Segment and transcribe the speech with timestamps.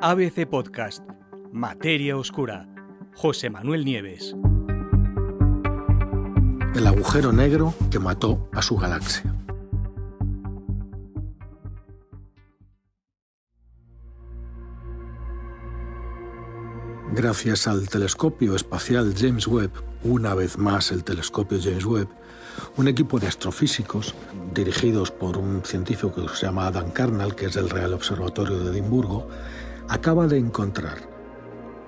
[0.00, 1.02] ABC Podcast,
[1.52, 2.68] Materia Oscura,
[3.16, 4.36] José Manuel Nieves.
[6.76, 9.34] El agujero negro que mató a su galaxia.
[17.12, 19.72] Gracias al telescopio espacial James Webb,
[20.04, 22.08] una vez más el telescopio James Webb,
[22.76, 24.14] un equipo de astrofísicos
[24.54, 28.70] dirigidos por un científico que se llama Adam Carnal, que es del Real Observatorio de
[28.70, 29.26] Edimburgo,
[29.88, 30.98] acaba de encontrar,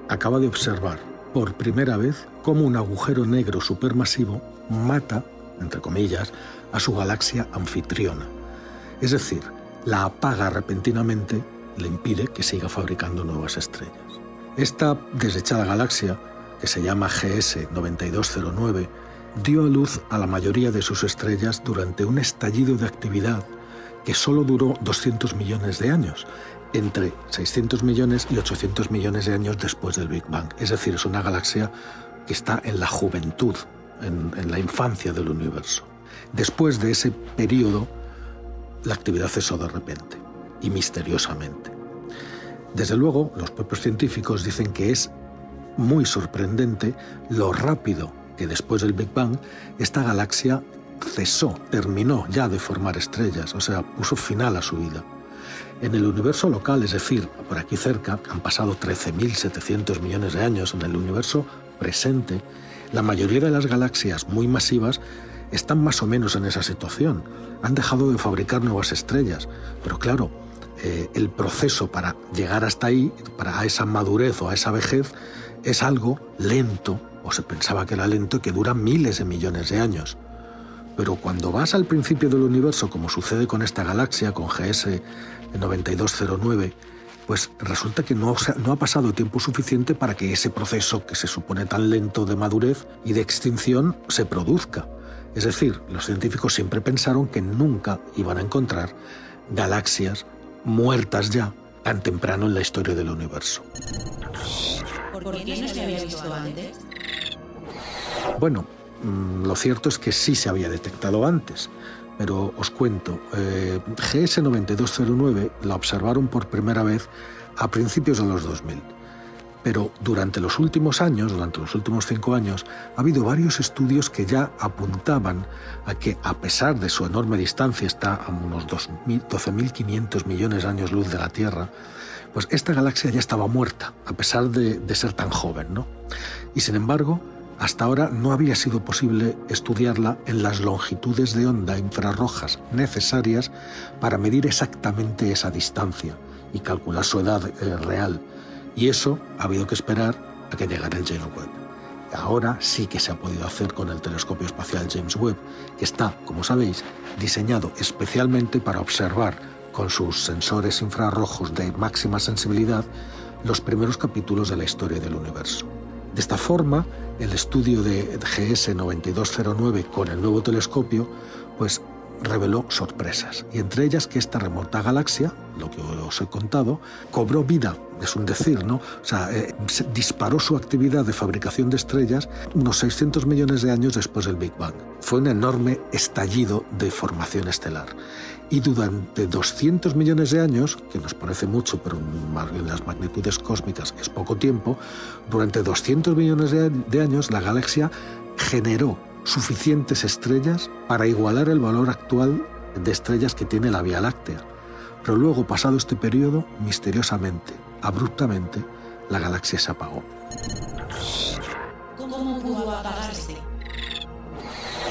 [0.08, 0.98] acaba de observar
[1.34, 4.40] por primera vez cómo un agujero negro supermasivo
[4.70, 5.24] mata,
[5.60, 6.32] entre comillas,
[6.72, 8.26] a su galaxia anfitriona.
[9.00, 9.42] Es decir,
[9.84, 11.44] la apaga repentinamente,
[11.76, 13.94] le impide que siga fabricando nuevas estrellas.
[14.56, 16.18] Esta desechada galaxia,
[16.60, 18.88] que se llama GS 9209,
[19.44, 23.44] dio a luz a la mayoría de sus estrellas durante un estallido de actividad
[24.04, 26.26] que solo duró 200 millones de años,
[26.72, 30.48] entre 600 millones y 800 millones de años después del Big Bang.
[30.58, 31.70] Es decir, es una galaxia
[32.26, 33.56] que está en la juventud,
[34.02, 35.84] en, la infancia del universo.
[36.32, 37.88] Después de ese periodo,
[38.84, 40.16] la actividad cesó de repente
[40.60, 41.70] y misteriosamente.
[42.74, 45.10] Desde luego, los propios científicos dicen que es
[45.76, 46.94] muy sorprendente
[47.30, 49.36] lo rápido que después del Big Bang
[49.78, 50.62] esta galaxia
[51.04, 55.02] cesó, terminó ya de formar estrellas, o sea, puso final a su vida.
[55.82, 60.74] En el universo local, es decir, por aquí cerca, han pasado 13.700 millones de años
[60.74, 61.46] en el universo
[61.78, 62.42] presente,
[62.92, 65.00] la mayoría de las galaxias muy masivas
[65.52, 67.22] están más o menos en esa situación.
[67.62, 69.48] Han dejado de fabricar nuevas estrellas,
[69.82, 70.30] pero claro,
[70.82, 75.12] eh, el proceso para llegar hasta ahí, para esa madurez o a esa vejez,
[75.62, 79.78] es algo lento, o se pensaba que era lento que dura miles de millones de
[79.78, 80.18] años.
[80.96, 85.00] Pero cuando vas al principio del universo, como sucede con esta galaxia, con GS
[85.58, 86.72] 9209,
[87.26, 88.34] pues resulta que no,
[88.64, 92.36] no ha pasado tiempo suficiente para que ese proceso que se supone tan lento de
[92.36, 94.86] madurez y de extinción se produzca.
[95.34, 98.94] Es decir, los científicos siempre pensaron que nunca iban a encontrar
[99.50, 100.26] galaxias
[100.64, 101.52] muertas ya
[101.84, 103.62] tan temprano en la historia del universo.
[105.12, 106.78] ¿Por qué no se había visto antes?
[108.38, 108.66] Bueno,
[109.02, 111.70] Mm, lo cierto es que sí se había detectado antes,
[112.20, 117.08] pero os cuento, eh, GS 9209 la observaron por primera vez
[117.56, 118.78] a principios de los 2000.
[119.62, 124.26] Pero durante los últimos años, durante los últimos cinco años, ha habido varios estudios que
[124.26, 125.46] ya apuntaban
[125.86, 130.92] a que, a pesar de su enorme distancia, está a unos 12.500 millones de años
[130.92, 131.70] luz de la Tierra,
[132.34, 135.86] pues esta galaxia ya estaba muerta, a pesar de, de ser tan joven, ¿no?
[136.54, 137.18] Y sin embargo,
[137.60, 143.52] hasta ahora no había sido posible estudiarla en las longitudes de onda infrarrojas necesarias
[144.00, 146.16] para medir exactamente esa distancia
[146.54, 148.18] y calcular su edad eh, real.
[148.74, 150.16] Y eso ha habido que esperar
[150.50, 151.50] a que llegara el James Webb.
[152.14, 155.36] Ahora sí que se ha podido hacer con el telescopio espacial James Webb,
[155.78, 156.82] que está, como sabéis,
[157.20, 159.36] diseñado especialmente para observar
[159.70, 162.86] con sus sensores infrarrojos de máxima sensibilidad
[163.44, 165.79] los primeros capítulos de la historia del universo.
[166.14, 166.86] De esta forma,
[167.20, 171.08] el estudio de GS 9209 con el nuevo telescopio,
[171.56, 171.80] pues
[172.22, 176.80] reveló sorpresas, y entre ellas que esta remota galaxia, lo que os he contado,
[177.10, 178.76] cobró vida, es un decir, ¿no?
[178.76, 179.54] O sea, eh,
[179.94, 184.56] disparó su actividad de fabricación de estrellas unos 600 millones de años después del Big
[184.58, 184.74] Bang.
[185.00, 187.88] Fue un enorme estallido de formación estelar.
[188.48, 193.94] Y durante 200 millones de años, que nos parece mucho, pero en las magnitudes cósmicas
[194.00, 194.76] es poco tiempo,
[195.30, 197.92] durante 200 millones de años la galaxia
[198.36, 204.44] generó suficientes estrellas para igualar el valor actual de estrellas que tiene la Vía Láctea.
[205.02, 208.64] Pero luego, pasado este periodo, misteriosamente, abruptamente,
[209.08, 210.02] la galaxia se apagó.
[211.96, 213.36] ¿Cómo pudo apagarse?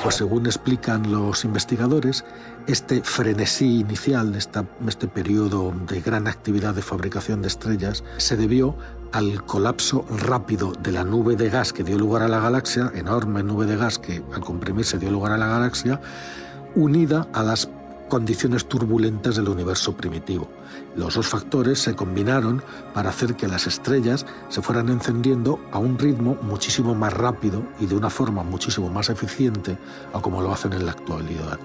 [0.01, 2.23] Pues según explican los investigadores,
[2.67, 8.78] este frenesí inicial, este periodo de gran actividad de fabricación de estrellas, se debió
[9.11, 13.43] al colapso rápido de la nube de gas que dio lugar a la galaxia, enorme
[13.43, 15.99] nube de gas que al comprimirse dio lugar a la galaxia,
[16.75, 17.69] unida a las
[18.09, 20.50] condiciones turbulentas del universo primitivo.
[20.96, 22.61] Los dos factores se combinaron
[22.94, 27.85] para hacer que las estrellas se fueran encendiendo a un ritmo muchísimo más rápido y
[27.85, 29.78] de una forma muchísimo más eficiente
[30.14, 31.59] a como lo hacen en la actualidad.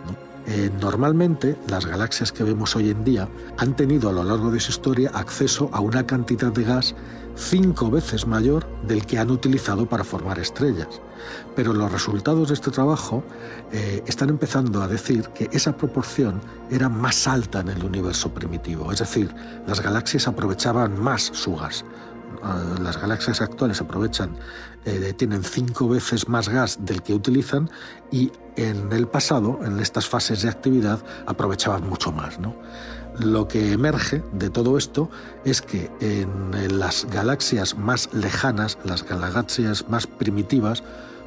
[0.47, 4.61] Eh, normalmente las galaxias que vemos hoy en día han tenido a lo largo de
[4.61, 6.95] su historia acceso a una cantidad de gas
[7.37, 11.01] cinco veces mayor del que han utilizado para formar estrellas.
[11.57, 13.25] Pero los resultados de este trabajo
[13.73, 16.41] eh, están empezando a decir que esa proporción
[16.71, 19.35] era más alta en el universo primitivo, es decir,
[19.67, 21.85] las galaxias aprovechaban más su gas.
[22.45, 24.37] Eh, las galaxias actuales aprovechan,
[24.85, 27.71] eh, tienen cinco veces más gas del que utilizan
[28.11, 32.39] y en el pasado, en estas fases de actividad, aprovechaban mucho más.
[32.39, 32.55] ¿no?
[33.19, 35.09] Lo que emerge de todo esto
[35.45, 40.83] es que en las galaxias más lejanas, las galaxias más primitivas,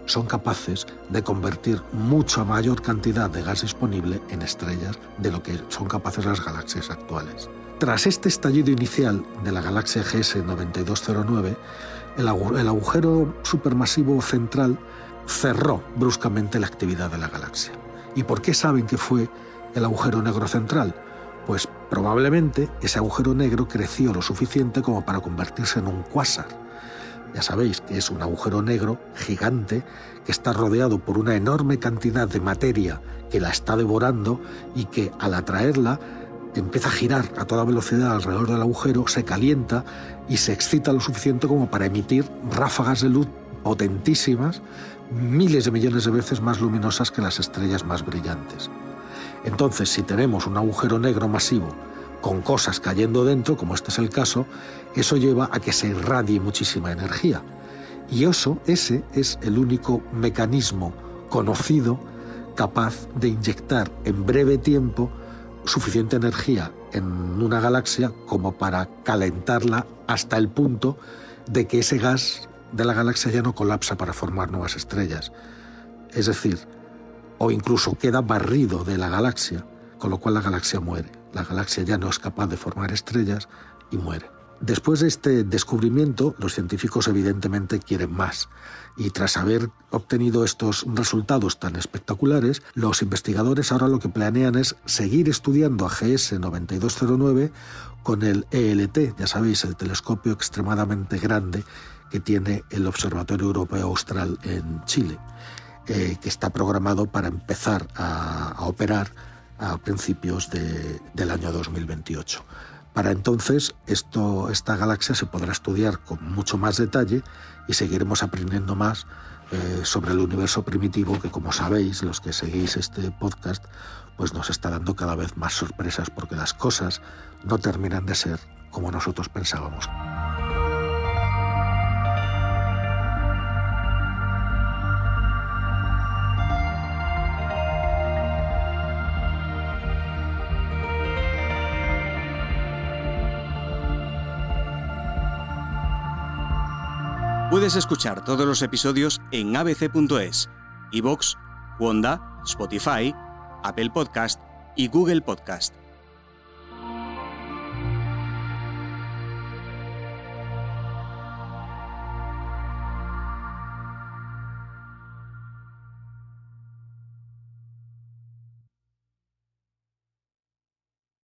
[0.05, 5.59] son capaces de convertir mucha mayor cantidad de gas disponible en estrellas de lo que
[5.69, 7.49] son capaces las galaxias actuales.
[7.77, 11.57] Tras este estallido inicial de la galaxia GS 9209,
[12.17, 12.27] el
[12.67, 14.79] agujero supermasivo central
[15.27, 17.73] cerró bruscamente la actividad de la galaxia.
[18.15, 19.29] ¿Y por qué saben que fue
[19.75, 20.95] el agujero negro central?
[21.45, 26.47] Pues probablemente ese agujero negro creció lo suficiente como para convertirse en un cuásar.
[27.33, 29.83] Ya sabéis que es un agujero negro gigante
[30.25, 34.41] que está rodeado por una enorme cantidad de materia que la está devorando
[34.75, 35.99] y que al atraerla
[36.55, 39.85] empieza a girar a toda velocidad alrededor del agujero, se calienta
[40.27, 43.27] y se excita lo suficiente como para emitir ráfagas de luz
[43.63, 44.61] potentísimas,
[45.11, 48.69] miles de millones de veces más luminosas que las estrellas más brillantes.
[49.43, 51.67] Entonces, si tenemos un agujero negro masivo
[52.21, 54.45] con cosas cayendo dentro, como este es el caso,
[54.95, 57.41] eso lleva a que se irradie muchísima energía.
[58.09, 60.93] Y eso, ese es el único mecanismo
[61.29, 61.99] conocido
[62.55, 65.11] capaz de inyectar en breve tiempo
[65.65, 70.97] suficiente energía en una galaxia como para calentarla hasta el punto
[71.47, 75.31] de que ese gas de la galaxia ya no colapsa para formar nuevas estrellas.
[76.11, 76.59] Es decir,
[77.37, 79.65] o incluso queda barrido de la galaxia,
[79.97, 81.11] con lo cual la galaxia muere.
[81.33, 83.47] La galaxia ya no es capaz de formar estrellas
[83.91, 84.29] y muere.
[84.59, 88.49] Después de este descubrimiento, los científicos evidentemente quieren más.
[88.97, 94.75] Y tras haber obtenido estos resultados tan espectaculares, los investigadores ahora lo que planean es
[94.85, 97.51] seguir estudiando a GS 9209
[98.01, 101.63] con el ELT, ya sabéis, el telescopio extremadamente grande
[102.09, 105.19] que tiene el Observatorio Europeo Austral en Chile,
[105.87, 109.11] que está programado para empezar a, operar
[109.57, 112.43] a principios del año 2028.
[112.93, 117.23] Para entonces esto, esta galaxia se podrá estudiar con mucho más detalle
[117.67, 119.05] y seguiremos aprendiendo más
[119.51, 123.63] eh, sobre el universo primitivo que como sabéis los que seguís este podcast
[124.17, 127.01] pues nos está dando cada vez más sorpresas porque las cosas
[127.45, 128.39] no terminan de ser
[128.71, 129.87] como nosotros pensábamos.
[147.57, 150.47] Puedes escuchar todos los episodios en abc.es,
[150.91, 151.33] iVoox,
[151.79, 153.11] Wanda, Spotify,
[153.63, 154.39] Apple Podcast
[154.75, 155.73] y Google Podcast.